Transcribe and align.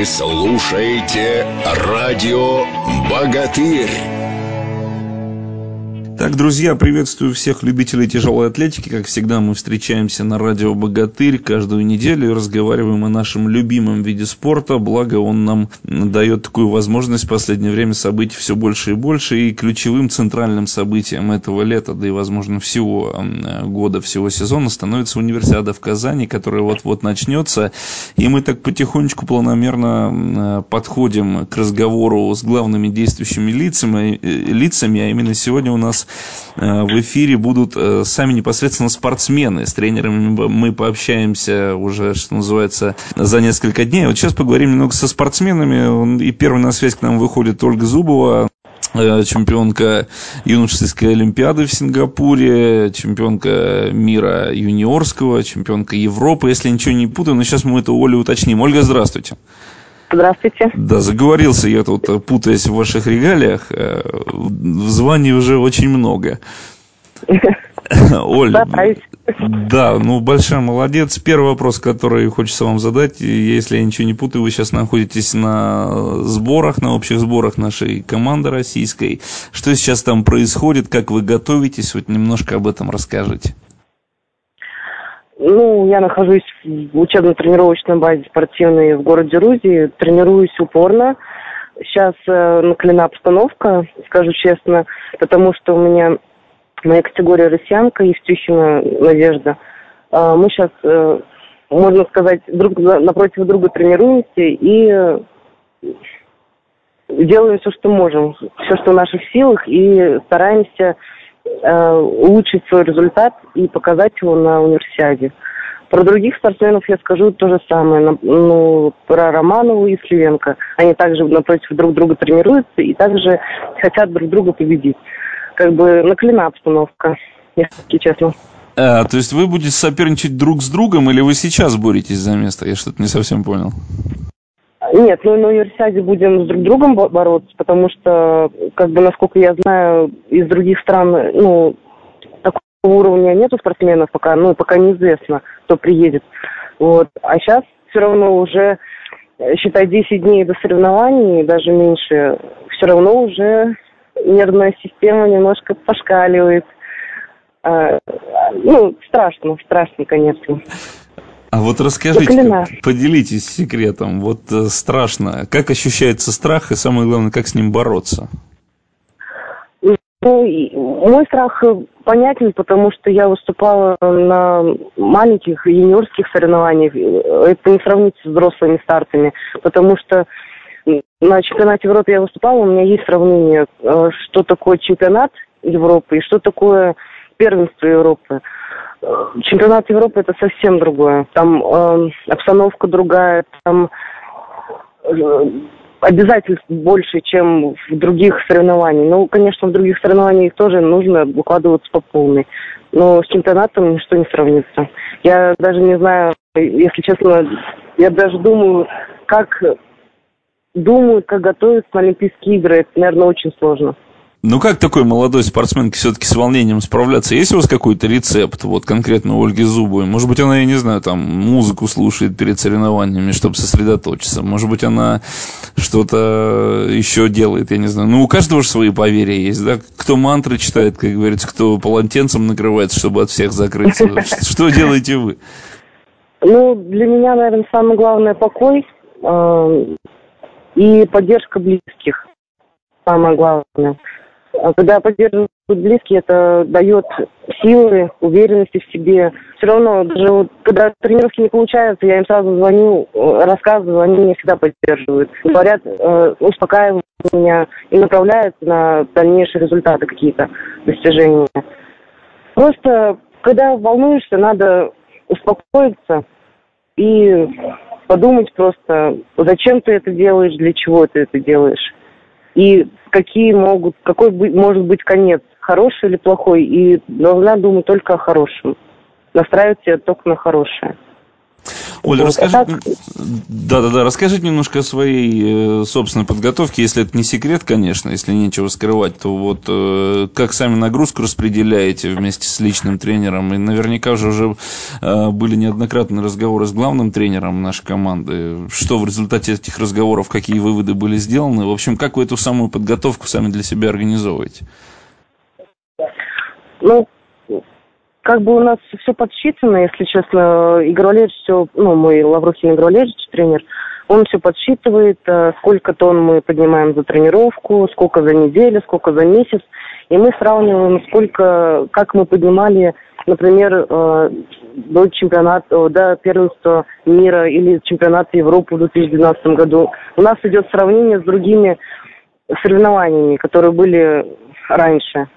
Вы 0.00 0.06
слушаете 0.06 1.46
радио 1.62 2.64
«Богатырь». 3.10 4.19
Так, 6.20 6.36
друзья, 6.36 6.74
приветствую 6.74 7.32
всех 7.32 7.62
любителей 7.62 8.06
тяжелой 8.06 8.48
атлетики. 8.48 8.90
Как 8.90 9.06
всегда, 9.06 9.40
мы 9.40 9.54
встречаемся 9.54 10.22
на 10.22 10.36
радио 10.36 10.74
«Богатырь» 10.74 11.38
каждую 11.38 11.86
неделю 11.86 12.30
и 12.30 12.34
разговариваем 12.34 13.06
о 13.06 13.08
нашем 13.08 13.48
любимом 13.48 14.02
виде 14.02 14.26
спорта. 14.26 14.76
Благо, 14.76 15.14
он 15.14 15.46
нам 15.46 15.70
дает 15.82 16.42
такую 16.42 16.68
возможность 16.68 17.24
в 17.24 17.28
последнее 17.28 17.72
время 17.72 17.94
событий 17.94 18.36
все 18.36 18.54
больше 18.54 18.90
и 18.90 18.94
больше. 18.94 19.40
И 19.40 19.54
ключевым 19.54 20.10
центральным 20.10 20.66
событием 20.66 21.32
этого 21.32 21.62
лета, 21.62 21.94
да 21.94 22.06
и, 22.06 22.10
возможно, 22.10 22.60
всего 22.60 23.24
года, 23.64 24.02
всего 24.02 24.28
сезона, 24.28 24.68
становится 24.68 25.20
универсиада 25.20 25.72
в 25.72 25.80
Казани, 25.80 26.26
которая 26.26 26.60
вот-вот 26.60 27.02
начнется. 27.02 27.72
И 28.16 28.28
мы 28.28 28.42
так 28.42 28.60
потихонечку, 28.60 29.24
планомерно 29.24 30.66
подходим 30.68 31.46
к 31.46 31.56
разговору 31.56 32.34
с 32.34 32.44
главными 32.44 32.88
действующими 32.88 33.50
лицами, 33.50 34.18
э, 34.20 34.28
лицами 34.28 35.00
а 35.00 35.08
именно 35.08 35.32
сегодня 35.32 35.72
у 35.72 35.78
нас 35.78 36.06
в 36.56 37.00
эфире 37.00 37.36
будут 37.36 37.72
э, 37.76 38.02
сами 38.04 38.32
непосредственно 38.32 38.88
спортсмены. 38.88 39.66
С 39.66 39.72
тренерами 39.72 40.48
мы 40.48 40.72
пообщаемся 40.72 41.74
уже, 41.74 42.14
что 42.14 42.34
называется, 42.34 42.96
за 43.16 43.40
несколько 43.40 43.84
дней. 43.84 44.06
Вот 44.06 44.18
сейчас 44.18 44.34
поговорим 44.34 44.72
немного 44.72 44.92
со 44.92 45.08
спортсменами. 45.08 46.22
И 46.22 46.32
первый 46.32 46.60
на 46.60 46.72
связь 46.72 46.94
к 46.94 47.02
нам 47.02 47.18
выходит 47.18 47.62
Ольга 47.62 47.86
Зубова, 47.86 48.48
э, 48.94 49.22
чемпионка 49.24 50.08
юношеской 50.44 51.12
олимпиады 51.12 51.66
в 51.66 51.72
Сингапуре, 51.72 52.90
чемпионка 52.92 53.88
мира 53.92 54.52
юниорского, 54.52 55.42
чемпионка 55.44 55.96
Европы, 55.96 56.48
если 56.48 56.68
ничего 56.68 56.94
не 56.94 57.06
путаю. 57.06 57.36
Но 57.36 57.44
сейчас 57.44 57.64
мы 57.64 57.80
это 57.80 57.92
у 57.92 58.04
Оли 58.04 58.16
уточним. 58.16 58.60
Ольга, 58.60 58.82
здравствуйте. 58.82 59.36
Здравствуйте. 60.12 60.70
Да, 60.74 61.00
заговорился 61.00 61.68
я 61.68 61.84
тут, 61.84 62.26
путаясь 62.26 62.66
в 62.66 62.74
ваших 62.74 63.06
регалиях. 63.06 63.66
Э, 63.70 64.02
в 64.32 64.88
звании 64.88 65.32
уже 65.32 65.58
очень 65.58 65.88
много. 65.88 66.40
Оль, 68.12 68.52
да, 69.68 69.98
ну 69.98 70.20
большая 70.20 70.60
молодец. 70.60 71.18
Первый 71.18 71.50
вопрос, 71.50 71.78
который 71.78 72.28
хочется 72.28 72.64
вам 72.64 72.78
задать, 72.78 73.20
если 73.20 73.78
я 73.78 73.84
ничего 73.84 74.06
не 74.06 74.14
путаю, 74.14 74.42
вы 74.42 74.50
сейчас 74.50 74.72
находитесь 74.72 75.34
на 75.34 76.22
сборах, 76.22 76.80
на 76.80 76.94
общих 76.94 77.18
сборах 77.18 77.56
нашей 77.56 78.02
команды 78.02 78.50
российской. 78.50 79.20
Что 79.50 79.74
сейчас 79.74 80.02
там 80.02 80.24
происходит, 80.24 80.88
как 80.88 81.10
вы 81.10 81.22
готовитесь, 81.22 81.94
вот 81.94 82.08
немножко 82.08 82.56
об 82.56 82.66
этом 82.66 82.90
расскажите. 82.90 83.54
Ну, 85.42 85.88
я 85.88 86.00
нахожусь 86.00 86.44
в 86.64 87.00
учебно-тренировочной 87.00 87.96
базе 87.96 88.24
спортивной 88.24 88.94
в 88.96 89.02
городе 89.02 89.38
Рузи, 89.38 89.90
тренируюсь 89.96 90.54
упорно. 90.60 91.16
Сейчас 91.82 92.12
э, 92.28 92.60
накалена 92.60 93.06
обстановка, 93.06 93.86
скажу 94.04 94.32
честно, 94.34 94.84
потому 95.18 95.54
что 95.54 95.76
у 95.76 95.78
меня 95.78 96.18
моя 96.84 97.00
категория 97.00 97.48
россиянка, 97.48 98.04
Евтющина 98.04 98.82
Надежда. 99.00 99.56
Э, 100.12 100.34
мы 100.36 100.50
сейчас, 100.50 100.72
э, 100.82 101.20
можно 101.70 102.04
сказать, 102.04 102.42
друг 102.46 102.78
напротив 102.78 103.46
друга 103.46 103.70
тренируемся 103.70 104.28
и 104.36 104.90
э, 104.90 105.20
делаем 107.08 107.58
все, 107.60 107.70
что 107.70 107.88
можем, 107.88 108.34
все, 108.34 108.76
что 108.82 108.90
в 108.90 108.94
наших 108.94 109.22
силах, 109.32 109.66
и 109.66 110.18
стараемся 110.26 110.96
улучшить 111.62 112.62
свой 112.68 112.84
результат 112.84 113.34
и 113.54 113.68
показать 113.68 114.12
его 114.22 114.34
на 114.34 114.60
универсиаде. 114.62 115.32
Про 115.90 116.04
других 116.04 116.36
спортсменов 116.36 116.88
я 116.88 116.96
скажу 116.98 117.32
то 117.32 117.48
же 117.48 117.58
самое. 117.68 118.16
Ну, 118.22 118.94
про 119.08 119.32
Романову 119.32 119.88
и 119.88 119.98
Сливенко. 120.06 120.56
Они 120.76 120.94
также 120.94 121.24
напротив 121.24 121.68
друг 121.70 121.94
друга 121.94 122.14
тренируются 122.14 122.80
и 122.80 122.94
также 122.94 123.40
хотят 123.82 124.12
друг 124.12 124.30
друга 124.30 124.52
победить. 124.52 124.96
Как 125.56 125.72
бы 125.72 126.02
наклена 126.04 126.46
обстановка, 126.46 127.16
если 127.56 127.98
честно. 127.98 128.32
А, 128.76 129.04
то 129.04 129.16
есть 129.16 129.32
вы 129.32 129.48
будете 129.48 129.72
соперничать 129.72 130.36
друг 130.36 130.62
с 130.62 130.70
другом 130.70 131.10
или 131.10 131.20
вы 131.20 131.34
сейчас 131.34 131.76
боретесь 131.76 132.18
за 132.18 132.36
место? 132.36 132.68
Я 132.68 132.76
что-то 132.76 133.02
не 133.02 133.08
совсем 133.08 133.42
понял. 133.42 133.72
Нет, 134.94 135.20
ну 135.24 135.36
на 135.36 135.48
универсиаде 135.48 136.00
будем 136.00 136.44
с 136.44 136.48
друг 136.48 136.62
другом 136.62 136.94
бороться, 136.94 137.50
потому 137.58 137.90
что, 137.90 138.50
как 138.74 138.90
бы, 138.90 139.02
насколько 139.02 139.38
я 139.38 139.54
знаю, 139.54 140.10
из 140.28 140.48
других 140.48 140.80
стран, 140.80 141.32
ну, 141.34 141.76
такого 142.42 142.60
уровня 142.82 143.34
нету 143.34 143.58
спортсменов 143.58 144.10
пока, 144.10 144.36
ну, 144.36 144.54
пока 144.54 144.78
неизвестно, 144.78 145.42
кто 145.64 145.76
приедет. 145.76 146.22
Вот. 146.78 147.08
А 147.20 147.38
сейчас 147.38 147.62
все 147.90 148.00
равно 148.00 148.34
уже, 148.38 148.78
считай, 149.56 149.86
10 149.86 150.22
дней 150.22 150.44
до 150.44 150.54
соревнований, 150.62 151.44
даже 151.44 151.70
меньше, 151.70 152.38
все 152.70 152.86
равно 152.86 153.22
уже 153.22 153.76
нервная 154.24 154.74
система 154.82 155.28
немножко 155.28 155.74
пошкаливает. 155.74 156.64
А, 157.62 157.98
ну, 158.54 158.96
страшно, 159.08 159.56
страшно, 159.62 160.06
конечно. 160.06 160.58
А 161.50 161.60
вот 161.60 161.80
расскажите, 161.80 162.80
поделитесь 162.82 163.48
секретом. 163.48 164.20
Вот 164.20 164.40
э, 164.52 164.66
страшно. 164.66 165.46
Как 165.50 165.70
ощущается 165.70 166.30
страх 166.32 166.70
и 166.70 166.76
самое 166.76 167.08
главное, 167.08 167.32
как 167.32 167.48
с 167.48 167.56
ним 167.56 167.72
бороться? 167.72 168.28
Ну, 169.82 169.96
мой 170.22 171.24
страх 171.26 171.64
э, 171.64 171.74
понятен, 172.04 172.52
потому 172.52 172.92
что 172.92 173.10
я 173.10 173.28
выступала 173.28 173.96
на 174.00 174.62
маленьких 174.96 175.66
юниорских 175.66 176.26
соревнованиях. 176.32 176.94
Это 176.94 177.70
не 177.70 177.78
сравнить 177.80 178.14
с 178.22 178.28
взрослыми 178.28 178.78
стартами, 178.84 179.32
потому 179.62 179.96
что 179.96 180.26
на 181.20 181.42
чемпионате 181.42 181.88
Европы 181.88 182.12
я 182.12 182.20
выступала, 182.20 182.58
у 182.58 182.66
меня 182.66 182.82
есть 182.82 183.04
сравнение, 183.06 183.66
э, 183.80 184.10
что 184.24 184.42
такое 184.42 184.78
чемпионат 184.78 185.32
Европы 185.62 186.18
и 186.18 186.22
что 186.22 186.38
такое 186.38 186.94
первенство 187.36 187.86
Европы. 187.86 188.40
Чемпионат 189.42 189.88
Европы 189.88 190.20
это 190.20 190.34
совсем 190.38 190.78
другое. 190.78 191.26
Там 191.32 191.62
э, 191.62 192.10
обстановка 192.28 192.86
другая, 192.86 193.44
там 193.64 193.90
э, 195.04 195.50
обязательств 196.00 196.64
больше, 196.68 197.20
чем 197.22 197.74
в 197.88 197.98
других 197.98 198.34
соревнованиях. 198.46 199.10
Ну, 199.10 199.26
конечно, 199.26 199.68
в 199.68 199.72
других 199.72 199.98
соревнованиях 200.00 200.54
тоже 200.54 200.80
нужно 200.80 201.24
укладываться 201.24 201.88
по 201.90 202.00
полной. 202.00 202.46
Но 202.92 203.22
с 203.22 203.26
чемпионатом 203.28 203.94
ничто 203.94 204.16
не 204.16 204.24
сравнится. 204.26 204.88
Я 205.22 205.54
даже 205.58 205.80
не 205.80 205.96
знаю, 205.96 206.34
если 206.54 207.02
честно, 207.02 207.48
я 207.96 208.10
даже 208.10 208.38
думаю, 208.38 208.86
как 209.26 209.62
думают, 210.74 211.26
как 211.26 211.40
готовятся 211.40 211.88
на 211.94 212.00
Олимпийские 212.00 212.56
игры. 212.56 212.76
Это, 212.78 212.90
наверное, 212.96 213.28
очень 213.28 213.52
сложно. 213.58 213.94
Ну, 214.42 214.58
как 214.58 214.78
такой 214.78 215.04
молодой 215.04 215.42
спортсменке 215.42 215.98
все-таки 215.98 216.24
с 216.24 216.34
волнением 216.34 216.80
справляться? 216.80 217.34
Есть 217.34 217.52
у 217.52 217.56
вас 217.56 217.68
какой-то 217.68 218.06
рецепт, 218.06 218.64
вот 218.64 218.86
конкретно 218.86 219.36
у 219.36 219.44
Ольги 219.44 219.64
Зубовой? 219.64 220.06
Может 220.06 220.30
быть, 220.30 220.40
она, 220.40 220.60
я 220.60 220.64
не 220.64 220.76
знаю, 220.76 221.02
там, 221.02 221.18
музыку 221.18 221.86
слушает 221.86 222.38
перед 222.38 222.58
соревнованиями, 222.58 223.32
чтобы 223.32 223.56
сосредоточиться? 223.56 224.42
Может 224.42 224.70
быть, 224.70 224.82
она 224.82 225.20
что-то 225.76 226.86
еще 226.88 227.28
делает, 227.28 227.70
я 227.70 227.76
не 227.76 227.88
знаю. 227.88 228.08
Ну, 228.08 228.22
у 228.22 228.28
каждого 228.28 228.62
же 228.62 228.68
свои 228.68 228.90
поверья 228.90 229.34
есть, 229.34 229.62
да? 229.62 229.76
Кто 229.98 230.16
мантры 230.16 230.56
читает, 230.56 230.96
как 230.96 231.12
говорится, 231.12 231.46
кто 231.46 231.76
полотенцем 231.76 232.46
накрывается, 232.46 232.98
чтобы 232.98 233.20
от 233.20 233.28
всех 233.28 233.52
закрыться. 233.52 234.08
Что 234.42 234.70
делаете 234.70 235.18
вы? 235.18 235.36
Ну, 236.40 236.74
для 236.74 237.06
меня, 237.06 237.34
наверное, 237.34 237.66
самое 237.70 237.98
главное 237.98 238.32
покой 238.32 238.86
э, 239.22 239.86
и 240.76 241.06
поддержка 241.12 241.58
близких. 241.58 242.26
Самое 243.06 243.36
главное. 243.36 243.98
А 244.52 244.72
когда 244.74 245.00
поддерживают 245.00 245.50
близкие, 245.68 246.20
это 246.20 246.64
дает 246.66 247.04
силы, 247.62 248.10
уверенности 248.20 248.78
в 248.78 248.92
себе. 248.92 249.32
Все 249.56 249.66
равно, 249.66 250.04
даже 250.04 250.32
вот, 250.32 250.48
когда 250.64 250.92
тренировки 251.00 251.40
не 251.40 251.48
получаются, 251.48 252.06
я 252.06 252.18
им 252.18 252.26
сразу 252.26 252.56
звоню, 252.56 253.08
э, 253.12 253.44
рассказываю, 253.44 254.00
они 254.00 254.18
меня 254.18 254.34
всегда 254.34 254.56
поддерживают. 254.56 255.30
Говорят, 255.44 255.80
э, 255.84 256.34
успокаивают 256.40 257.04
меня 257.32 257.68
и 257.90 257.98
направляют 257.98 258.56
на 258.60 259.06
дальнейшие 259.14 259.62
результаты 259.62 260.06
какие-то, 260.06 260.48
достижения. 260.84 261.46
Просто, 262.54 263.18
когда 263.42 263.76
волнуешься, 263.76 264.36
надо 264.36 264.90
успокоиться 265.28 266.24
и 266.96 267.48
подумать 268.08 268.52
просто, 268.54 269.18
зачем 269.36 269.80
ты 269.80 269.92
это 269.92 270.10
делаешь, 270.10 270.56
для 270.56 270.72
чего 270.72 271.06
ты 271.06 271.20
это 271.20 271.38
делаешь 271.38 271.94
и 272.54 272.86
какие 273.10 273.52
могут, 273.52 273.96
какой 274.02 274.30
может 274.30 274.84
быть 274.84 275.02
конец, 275.02 275.42
хороший 275.60 276.10
или 276.10 276.16
плохой, 276.16 276.64
и 276.64 277.02
должна 277.08 277.56
думать 277.56 277.86
только 277.86 278.14
о 278.14 278.18
хорошем. 278.18 278.76
Настраивать 279.34 279.78
себя 279.84 279.98
только 279.98 280.28
на 280.28 280.36
хорошее. 280.36 280.96
Оля, 282.02 282.20
вот, 282.20 282.28
расскажи... 282.28 282.56
А 282.56 282.64
так... 282.64 282.80
Да-да-да, 283.16 284.04
расскажите 284.04 284.46
немножко 284.46 284.80
о 284.80 284.82
своей 284.82 285.82
э, 285.82 285.84
собственной 285.84 286.24
подготовке, 286.24 286.82
если 286.82 287.02
это 287.02 287.16
не 287.16 287.24
секрет, 287.24 287.64
конечно, 287.64 288.10
если 288.10 288.32
нечего 288.32 288.68
скрывать, 288.68 289.18
то 289.18 289.36
вот 289.36 289.64
э, 289.68 290.28
как 290.34 290.52
сами 290.52 290.76
нагрузку 290.76 291.22
распределяете 291.22 292.14
вместе 292.14 292.48
с 292.48 292.60
личным 292.60 292.98
тренером, 292.98 293.52
и 293.54 293.58
наверняка 293.58 294.12
уже 294.12 294.28
уже 294.28 294.56
э, 295.02 295.30
были 295.30 295.56
неоднократные 295.56 296.24
разговоры 296.24 296.66
с 296.66 296.72
главным 296.72 297.12
тренером 297.12 297.62
нашей 297.62 297.84
команды, 297.84 298.68
что 298.70 298.98
в 298.98 299.04
результате 299.04 299.52
этих 299.52 299.78
разговоров, 299.78 300.28
какие 300.28 300.58
выводы 300.58 300.94
были 300.94 301.16
сделаны, 301.16 301.66
в 301.66 301.70
общем, 301.70 301.96
как 301.96 302.16
вы 302.16 302.24
эту 302.24 302.36
самую 302.36 302.70
подготовку 302.70 303.26
сами 303.26 303.48
для 303.48 303.62
себя 303.62 303.90
организовываете? 303.90 304.66
Ну, 306.80 307.06
как 308.22 308.42
бы 308.42 308.56
у 308.56 308.60
нас 308.60 308.78
все 309.00 309.12
подсчитано, 309.12 309.78
если 309.78 310.04
честно. 310.04 310.80
Игорь 310.80 311.06
Валерьевич 311.06 311.34
все, 311.42 311.66
ну, 311.74 311.94
мой 311.94 312.22
Лаврухин 312.22 312.72
Игорь 312.72 312.84
Валерьевич, 312.86 313.16
тренер, 313.30 313.62
он 314.08 314.24
все 314.24 314.38
подсчитывает, 314.38 315.18
э, 315.26 315.52
сколько 315.58 315.94
тонн 315.94 316.20
мы 316.20 316.42
поднимаем 316.42 316.94
за 316.94 317.04
тренировку, 317.04 317.88
сколько 317.92 318.22
за 318.22 318.34
неделю, 318.34 318.82
сколько 318.82 319.12
за 319.12 319.24
месяц. 319.24 319.60
И 320.08 320.18
мы 320.18 320.32
сравниваем, 320.38 321.02
сколько, 321.06 321.86
как 321.92 322.14
мы 322.14 322.26
поднимали, 322.26 322.94
например, 323.26 323.86
э, 323.88 324.30
до 324.74 325.08
чемпионата, 325.08 325.88
до 325.88 326.16
первенства 326.16 326.86
мира 327.06 327.48
или 327.48 327.80
чемпионата 327.84 328.36
Европы 328.36 328.74
в 328.74 328.78
2012 328.78 329.46
году. 329.54 329.90
У 330.16 330.22
нас 330.22 330.36
идет 330.42 330.68
сравнение 330.70 331.20
с 331.20 331.22
другими 331.22 331.78
соревнованиями, 332.62 333.36
которые 333.36 333.72
были 333.72 334.26
раньше. 334.68 335.28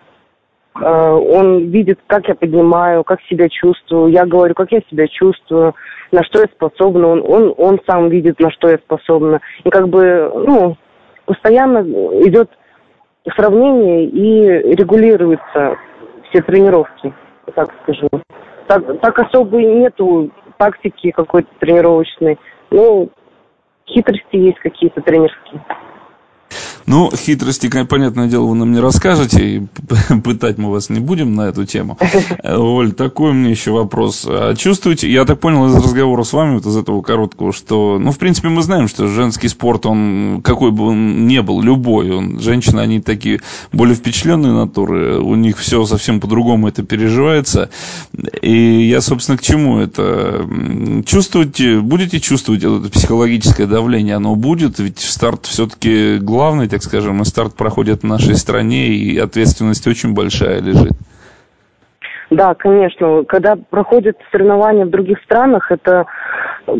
Э, 0.79 1.11
он 1.11 1.69
видит, 1.69 1.99
как 2.07 2.27
я 2.27 2.35
поднимаю, 2.35 3.03
как 3.03 3.21
себя 3.23 3.49
чувствую. 3.49 4.11
Я 4.11 4.25
говорю, 4.25 4.53
как 4.53 4.71
я 4.71 4.81
себя 4.89 5.07
чувствую, 5.07 5.75
на 6.11 6.23
что 6.23 6.39
я 6.41 6.45
способна. 6.47 7.07
Он, 7.07 7.23
он, 7.25 7.53
он 7.57 7.79
сам 7.87 8.09
видит, 8.09 8.39
на 8.39 8.51
что 8.51 8.69
я 8.69 8.77
способна. 8.77 9.41
И 9.63 9.69
как 9.69 9.87
бы, 9.89 10.31
ну, 10.45 10.77
постоянно 11.25 11.79
идет 12.27 12.49
сравнение 13.35 14.05
и 14.05 14.75
регулируются 14.75 15.77
все 16.29 16.41
тренировки, 16.41 17.13
так 17.55 17.69
скажу. 17.83 18.09
Так, 18.67 19.01
так 19.01 19.19
особо 19.19 19.59
и 19.59 19.65
нету 19.65 20.31
тактики 20.57 21.11
какой-то 21.11 21.49
тренировочной. 21.59 22.39
Ну, 22.71 23.09
хитрости 23.87 24.35
есть 24.35 24.59
какие-то 24.59 25.01
тренерские. 25.01 25.61
Ну, 26.93 27.09
хитрости, 27.11 27.71
понятное 27.85 28.27
дело, 28.27 28.45
вы 28.45 28.55
нам 28.55 28.71
не 28.71 28.79
расскажете, 28.79 29.43
и 29.43 29.61
пытать 30.23 30.59
мы 30.59 30.69
вас 30.69 30.91
не 30.91 30.99
будем 30.99 31.33
на 31.33 31.47
эту 31.47 31.65
тему. 31.65 31.97
Оль, 32.43 32.91
такой 32.91 33.33
меня 33.33 33.49
еще 33.49 33.71
вопрос. 33.71 34.27
А 34.27 34.53
чувствуете, 34.53 35.11
я 35.11 35.25
так 35.25 35.39
понял 35.39 35.65
из 35.65 35.73
разговора 35.73 36.23
с 36.23 36.33
вами, 36.33 36.53
вот 36.53 36.67
из 36.67 36.77
этого 36.77 37.01
короткого, 37.01 37.51
что, 37.51 37.97
ну, 37.99 38.11
в 38.11 38.19
принципе, 38.19 38.49
мы 38.49 38.61
знаем, 38.61 38.87
что 38.87 39.07
женский 39.07 39.47
спорт, 39.47 39.87
он, 39.87 40.41
какой 40.43 40.69
бы 40.69 40.85
он 40.85 41.25
ни 41.25 41.39
был, 41.39 41.63
любой, 41.63 42.11
он, 42.11 42.39
женщины, 42.39 42.81
они 42.81 43.01
такие 43.01 43.41
более 43.71 43.95
впечатленные 43.95 44.53
натуры, 44.53 45.17
у 45.17 45.33
них 45.33 45.57
все 45.57 45.83
совсем 45.87 46.19
по-другому 46.19 46.67
это 46.67 46.83
переживается. 46.83 47.71
И 48.43 48.87
я, 48.87 49.01
собственно, 49.01 49.39
к 49.39 49.41
чему 49.41 49.79
это? 49.79 50.47
Чувствуете, 51.07 51.79
будете 51.79 52.19
чувствовать 52.19 52.63
это 52.63 52.87
психологическое 52.91 53.65
давление, 53.65 54.17
оно 54.17 54.35
будет, 54.35 54.77
ведь 54.77 54.99
старт 54.99 55.47
все-таки 55.47 56.19
главный, 56.19 56.67
так 56.67 56.82
скажем, 56.83 57.21
и 57.21 57.25
старт 57.25 57.55
проходит 57.55 58.01
в 58.01 58.07
нашей 58.07 58.35
стране, 58.35 58.87
и 58.87 59.17
ответственность 59.17 59.87
очень 59.87 60.13
большая 60.13 60.61
лежит. 60.61 60.91
Да, 62.29 62.53
конечно. 62.55 63.23
Когда 63.25 63.55
проходят 63.55 64.17
соревнования 64.31 64.85
в 64.85 64.89
других 64.89 65.19
странах, 65.23 65.71
это 65.71 66.05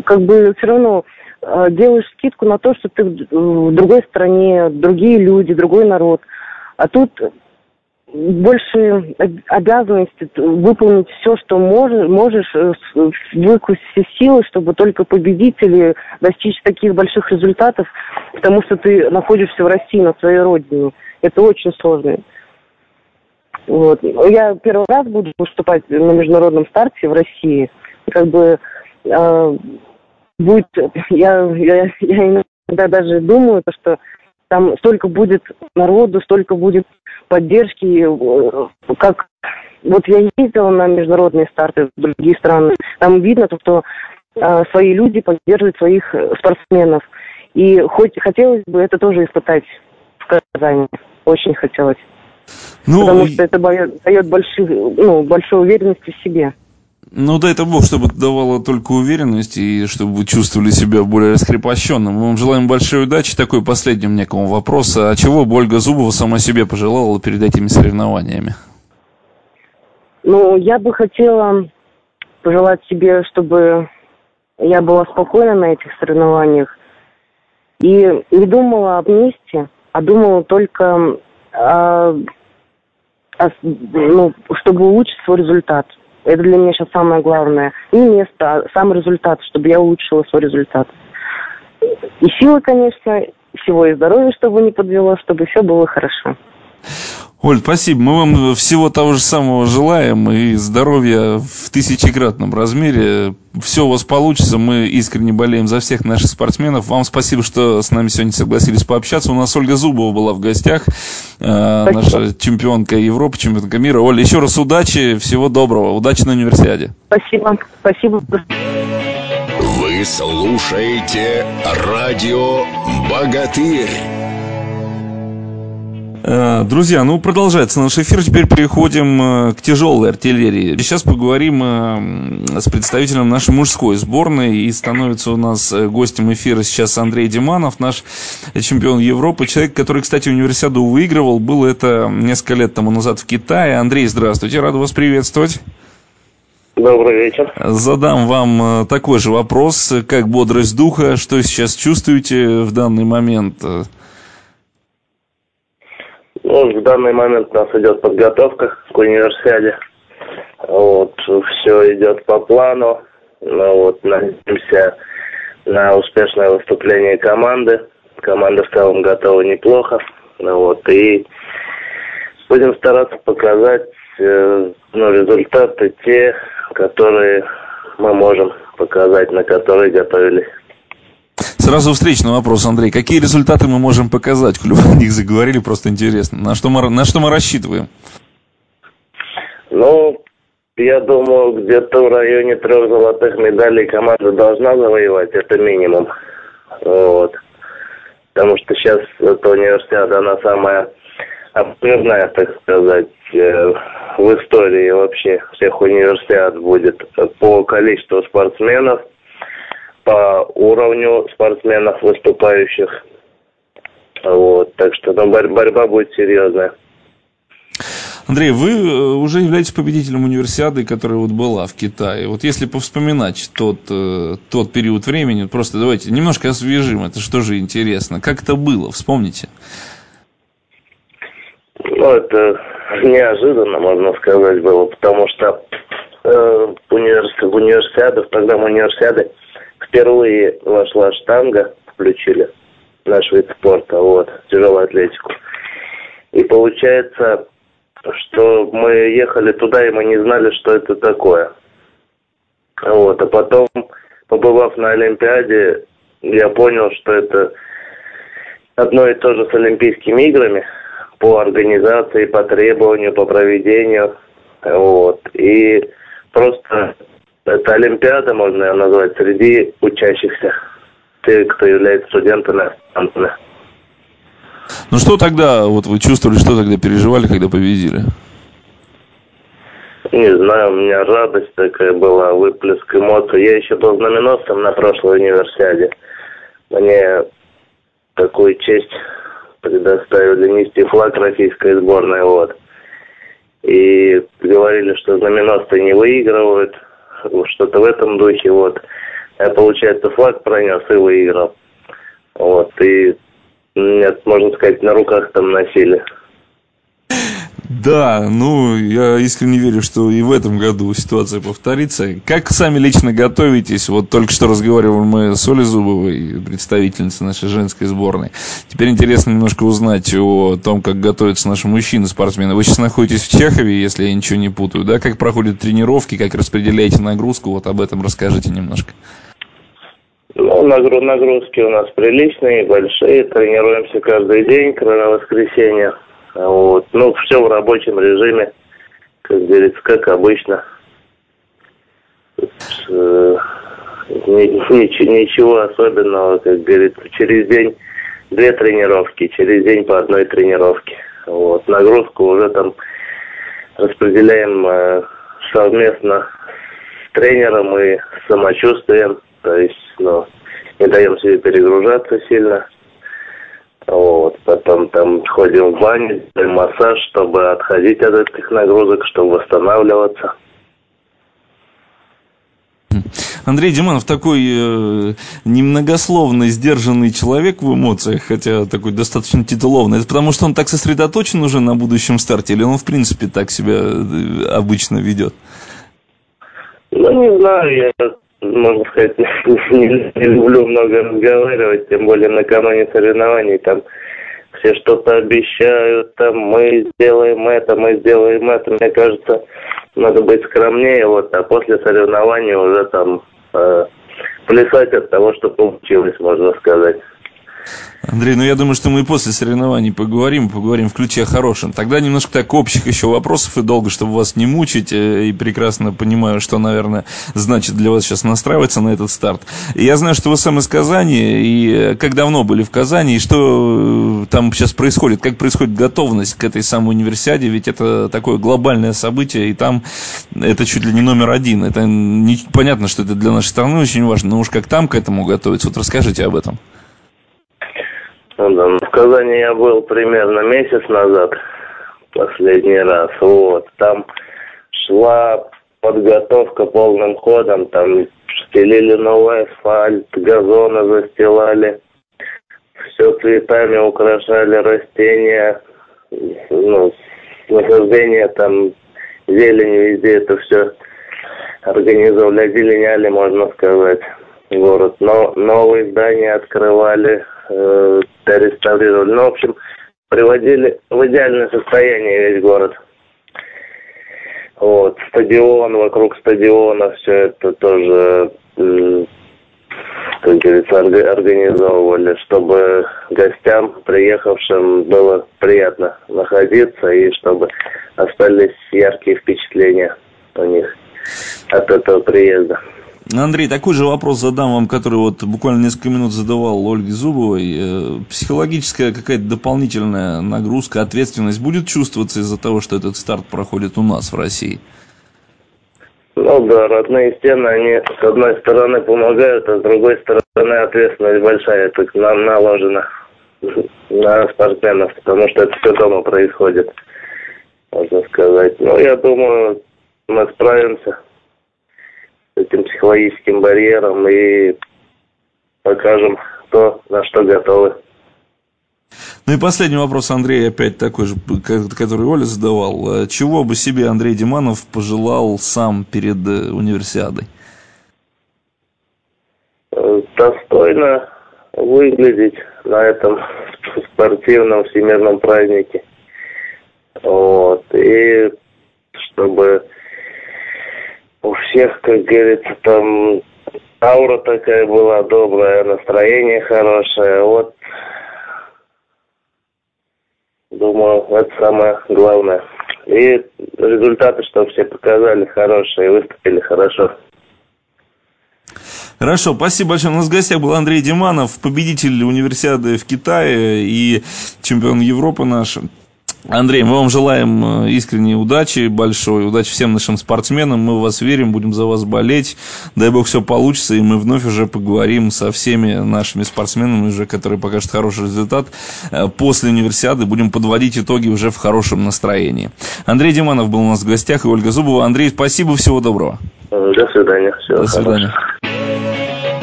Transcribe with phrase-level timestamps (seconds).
[0.04, 1.04] как бы все равно
[1.42, 6.22] э, делаешь скидку на то, что ты в другой стране, другие люди, другой народ.
[6.76, 7.10] А тут
[8.14, 9.14] больше
[9.48, 12.72] обязанности выполнить все, что можешь, можешь э,
[13.34, 17.88] выкусить все силы, чтобы только победить или достичь таких больших результатов,
[18.32, 20.92] потому что ты находишься в России, на своей родине.
[21.22, 22.18] Это очень сложно.
[23.66, 24.00] Вот.
[24.02, 27.68] Я первый раз буду выступать на международном старте в России.
[28.10, 28.60] Как бы
[29.04, 29.58] э,
[30.38, 30.68] будет,
[31.10, 33.98] я, я, я иногда даже думаю, то, что
[34.48, 35.42] там столько будет
[35.74, 36.86] народу, столько будет
[37.34, 39.26] поддержки, э, как
[39.82, 43.82] вот я ездила на международные старты в другие страны, там видно, то, что
[44.36, 47.02] э, свои люди поддерживают своих спортсменов.
[47.54, 49.64] И хоть хотелось бы это тоже испытать
[50.18, 50.86] в Казани.
[51.24, 51.98] Очень хотелось.
[52.86, 56.54] Ну, Потому что это дает больших, ну, большую уверенность в себе.
[57.10, 61.32] Ну, дай это Бог, чтобы это давало только уверенность и чтобы вы чувствовали себя более
[61.32, 62.14] раскрепощенным.
[62.14, 63.36] Мы вам желаем большой удачи.
[63.36, 64.96] Такой последний мне к вам вопрос.
[64.96, 68.54] А чего бы Ольга Зубова сама себе пожелала перед этими соревнованиями?
[70.22, 71.68] Ну, я бы хотела
[72.42, 73.88] пожелать себе, чтобы
[74.58, 76.78] я была спокойна на этих соревнованиях
[77.80, 81.18] и не думала об месте, а думала только,
[81.52, 82.14] о,
[83.38, 85.86] о, ну, чтобы улучшить свой результат–
[86.24, 87.72] это для меня сейчас самое главное.
[87.92, 90.88] Не место, а сам результат, чтобы я улучшила свой результат.
[91.80, 93.22] И силы, конечно,
[93.62, 96.36] всего и здоровья, чтобы не подвело, чтобы все было хорошо.
[97.44, 98.00] Оль, спасибо.
[98.00, 103.34] Мы вам всего того же самого желаем и здоровья в тысячекратном размере.
[103.62, 104.56] Все у вас получится.
[104.56, 106.88] Мы искренне болеем за всех наших спортсменов.
[106.88, 109.30] Вам спасибо, что с нами сегодня согласились пообщаться.
[109.30, 110.86] У нас Ольга Зубова была в гостях,
[111.38, 114.00] э, наша чемпионка Европы, чемпионка мира.
[114.00, 115.92] Оля, еще раз удачи, всего доброго.
[115.92, 116.94] Удачи на универсиаде.
[117.08, 117.58] Спасибо.
[117.80, 118.22] Спасибо.
[119.60, 121.44] Вы слушаете
[121.84, 122.64] радио
[123.10, 124.13] «Богатырь».
[126.26, 128.24] Э, друзья, ну продолжается наш эфир.
[128.24, 130.74] Теперь переходим э, к тяжелой артиллерии.
[130.78, 134.56] Сейчас поговорим э, с представителем нашей мужской сборной.
[134.56, 138.04] И становится у нас гостем эфира сейчас Андрей Диманов, наш
[138.58, 139.46] чемпион Европы.
[139.46, 141.40] Человек, который, кстати, универсиаду выигрывал.
[141.40, 143.76] Было это несколько лет тому назад в Китае.
[143.76, 144.60] Андрей, здравствуйте.
[144.60, 145.60] Рад вас приветствовать.
[146.74, 147.52] Добрый вечер.
[147.62, 149.92] Задам вам такой же вопрос.
[150.08, 151.18] Как бодрость духа?
[151.18, 153.62] Что сейчас чувствуете в данный момент?
[156.44, 159.78] Ну, в данный момент у нас идет подготовка к универсиаде.
[160.68, 163.00] Вот, все идет по плану.
[163.40, 164.94] Ну, вот, надеемся
[165.64, 167.86] на успешное выступление команды.
[168.16, 169.98] Команда в целом готова неплохо.
[170.38, 171.26] Ну, вот, и
[172.50, 176.36] будем стараться показать э, ну, результаты те,
[176.74, 177.42] которые
[177.96, 180.48] мы можем показать, на которые готовились.
[181.36, 182.90] Сразу встречный вопрос, Андрей.
[182.90, 184.58] Какие результаты мы можем показать?
[184.58, 186.38] Коль о них заговорили, просто интересно.
[186.38, 187.88] На что мы, на что мы рассчитываем?
[189.70, 190.22] Ну,
[190.76, 196.06] я думаю, где-то в районе трех золотых медалей команда должна завоевать, это минимум.
[196.82, 197.34] Вот.
[198.32, 200.88] Потому что сейчас эта универсиада, она самая
[201.54, 203.72] обширная, так сказать, э,
[204.18, 207.02] в истории вообще всех универсиад будет
[207.38, 209.00] по количеству спортсменов–
[210.04, 213.04] по уровню спортсменов выступающих.
[214.22, 216.72] Вот, так что ну, борь- борьба будет серьезная.
[218.26, 222.26] Андрей, вы э, уже являетесь победителем универсиады, которая вот была в Китае.
[222.26, 227.58] Вот если повспоминать тот, э, тот период времени, просто давайте немножко освежим, это что же
[227.58, 228.22] интересно.
[228.22, 229.48] Как это было, вспомните.
[231.84, 232.60] Ну, это
[233.02, 235.62] неожиданно, можно сказать, было, потому что
[236.24, 237.30] э, универс...
[237.42, 239.30] в универсиадах, в программу универсиады
[239.82, 242.50] впервые вошла штанга, включили
[243.04, 245.32] наш вид спорта, вот, тяжелую атлетику.
[246.32, 247.46] И получается,
[248.02, 251.52] что мы ехали туда, и мы не знали, что это такое.
[252.82, 253.68] Вот, а потом,
[254.28, 255.84] побывав на Олимпиаде,
[256.22, 257.52] я понял, что это
[258.76, 260.64] одно и то же с Олимпийскими играми
[261.18, 264.16] по организации, по требованию, по проведению.
[264.62, 265.20] Вот.
[265.34, 265.88] И
[266.32, 266.94] просто
[267.44, 270.52] это Олимпиада, можно ее назвать, среди учащихся,
[271.26, 273.30] те, кто является студентами, аспирантами.
[274.90, 278.00] Ну что тогда, вот вы чувствовали, что тогда переживали, когда победили?
[280.12, 283.44] Не знаю, у меня радость такая была, выплеск эмоций.
[283.44, 285.90] Я еще был знаменосцем на прошлой универсиаде.
[286.70, 287.24] Мне
[288.14, 288.92] такую честь
[289.60, 292.56] предоставили нести флаг российской сборной, вот.
[293.62, 296.74] И говорили, что знаменосцы не выигрывают,
[297.46, 298.80] что-то в этом духе, вот.
[299.38, 301.54] Я, получается, флаг пронес и выиграл.
[302.34, 303.16] Вот, и
[303.74, 306.02] меня, можно сказать, на руках там носили.
[307.82, 312.14] Да, ну, я искренне верю, что и в этом году ситуация повторится.
[312.24, 313.88] Как сами лично готовитесь?
[313.88, 318.30] Вот только что разговаривали мы с Олей Зубовой, представительницей нашей женской сборной.
[318.68, 322.54] Теперь интересно немножко узнать о том, как готовятся наши мужчины-спортсмены.
[322.54, 325.00] Вы сейчас находитесь в Чехове, если я ничего не путаю, да?
[325.00, 327.50] Как проходят тренировки, как распределяете нагрузку?
[327.50, 328.92] Вот об этом расскажите немножко.
[330.36, 333.24] Ну, нагрузки у нас приличные, большие.
[333.24, 335.94] Тренируемся каждый день, кроме воскресенья.
[336.34, 336.86] Вот.
[336.92, 338.52] Ну, все в рабочем режиме,
[339.22, 340.64] как говорится, как обычно.
[342.38, 343.36] Э,
[344.08, 347.76] ничего, особенного, как говорится, через день
[348.30, 350.96] две тренировки, через день по одной тренировке.
[351.26, 351.66] Вот.
[351.68, 352.74] Нагрузку уже там
[353.76, 355.02] распределяем э,
[355.52, 356.28] совместно
[357.08, 357.98] с тренером и
[358.28, 360.26] самочувствием, то есть, ну,
[360.78, 362.66] не даем себе перегружаться сильно.
[363.86, 370.34] Вот, потом там ходим в баню, массаж, чтобы отходить от этих нагрузок, чтобы восстанавливаться.
[373.44, 375.14] Андрей Диманов такой э,
[375.44, 379.98] немногословный, сдержанный человек в эмоциях, хотя такой достаточно титулованный.
[379.98, 383.50] Это потому, что он так сосредоточен уже на будущем старте, или он, в принципе, так
[383.50, 385.34] себя э, обычно ведет?
[386.90, 388.14] Ну, не знаю, я
[388.52, 389.18] можно сказать,
[389.70, 393.82] не, не люблю много разговаривать, тем более накануне соревнований там
[394.58, 398.70] все что-то обещают, там мы сделаем это, мы сделаем это.
[398.70, 399.44] Мне кажется,
[399.96, 403.22] надо быть скромнее, вот, а после соревнований уже там
[403.52, 403.86] э,
[404.46, 406.96] плясать от того, что получилось, можно сказать.
[408.06, 411.72] Андрей, ну я думаю, что мы после соревнований поговорим, поговорим в ключе хорошем.
[411.72, 415.92] Тогда немножко так общих еще вопросов и долго, чтобы вас не мучить, э, и прекрасно
[415.92, 417.04] понимаю, что, наверное,
[417.34, 419.42] значит для вас сейчас настраиваться на этот старт.
[419.74, 423.18] Я знаю, что вы сам из Казани, и э, как давно были в Казани, и
[423.18, 428.36] что э, там сейчас происходит, как происходит готовность к этой самой универсиаде, ведь это такое
[428.36, 429.82] глобальное событие, и там
[430.34, 431.64] это чуть ли не номер один.
[431.64, 434.94] Это не, понятно, что это для нашей страны очень важно, но уж как там к
[434.94, 436.58] этому готовиться, вот расскажите об этом.
[438.36, 441.32] Ну да, в Казани я был примерно месяц назад,
[442.12, 443.10] последний раз.
[443.20, 444.04] Вот, там
[444.70, 445.48] шла
[445.80, 448.06] подготовка полным ходом, там
[448.48, 451.80] стелили новый асфальт, газоны застилали,
[452.88, 455.60] все цветами украшали растения,
[456.50, 456.92] ну,
[457.48, 458.72] насаждение там,
[459.28, 460.72] зелень везде, это все
[461.62, 464.00] организовали, озеленяли, можно сказать,
[464.50, 464.96] город.
[465.00, 469.12] Но новые здания открывали, э, реставрировали.
[469.12, 469.56] Ну, в общем,
[470.08, 472.74] приводили в идеальное состояние весь город.
[474.56, 485.98] Вот, стадион, вокруг стадиона, все это тоже, как говорится, организовывали, чтобы гостям, приехавшим, было приятно
[486.08, 487.48] находиться и чтобы
[487.96, 489.96] остались яркие впечатления
[490.36, 490.76] у них
[491.50, 492.60] от этого приезда.
[493.12, 497.42] Андрей, такой же вопрос задам вам, который вот буквально несколько минут задавал Ольге Зубовой.
[497.54, 503.82] Э, психологическая какая-то дополнительная нагрузка, ответственность будет чувствоваться из-за того, что этот старт проходит у
[503.82, 504.58] нас в России?
[506.16, 511.68] Ну да, родные стены, они с одной стороны помогают, а с другой стороны ответственность большая
[511.70, 512.88] так наложена
[513.90, 516.70] на спортсменов, потому что это все дома происходит,
[517.70, 518.58] можно сказать.
[518.60, 519.60] Ну, я думаю,
[520.08, 520.98] мы справимся
[522.36, 524.56] этим психологическим барьером и
[525.62, 526.18] покажем
[526.50, 527.74] то, на что готовы.
[529.26, 531.14] Ну и последний вопрос, Андрей, опять такой же,
[531.76, 533.02] который Оля задавал.
[533.02, 537.24] Э, чего бы себе Андрей Диманов пожелал сам перед э, универсиадой?
[539.72, 541.08] Э, достойно
[541.54, 543.18] выглядеть на этом
[543.92, 545.82] спортивном всемирном празднике.
[547.02, 547.64] Вот.
[547.74, 548.30] И
[548.92, 549.66] чтобы
[551.24, 553.22] у всех, как говорится, там
[553.80, 557.22] аура такая была добрая, настроение хорошее.
[557.22, 557.54] Вот,
[560.50, 562.42] думаю, это самое главное.
[562.86, 563.24] И
[563.56, 566.92] результаты, что все показали хорошие, выступили хорошо.
[568.98, 569.94] Хорошо, спасибо большое.
[569.94, 574.02] У нас в гостях был Андрей Диманов, победитель универсиады в Китае и
[574.42, 575.58] чемпион Европы наш.
[576.28, 581.02] Андрей, мы вам желаем э, искренней удачи большой, удачи всем нашим спортсменам, мы в вас
[581.02, 582.38] верим, будем за вас болеть,
[582.76, 587.38] дай бог все получится, и мы вновь уже поговорим со всеми нашими спортсменами, уже, которые
[587.38, 588.46] покажут хороший результат.
[588.90, 592.50] Э, после универсиады будем подводить итоги уже в хорошем настроении.
[592.86, 594.86] Андрей Диманов был у нас в гостях, и Ольга Зубова.
[594.86, 596.18] Андрей, спасибо, всего доброго.
[596.50, 597.34] До свидания.
[597.44, 598.14] Всего До свидания.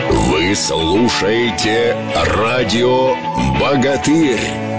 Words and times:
Вы 0.09 0.55
слушаете 0.55 1.95
радио 2.15 3.15
«Богатырь». 3.59 4.70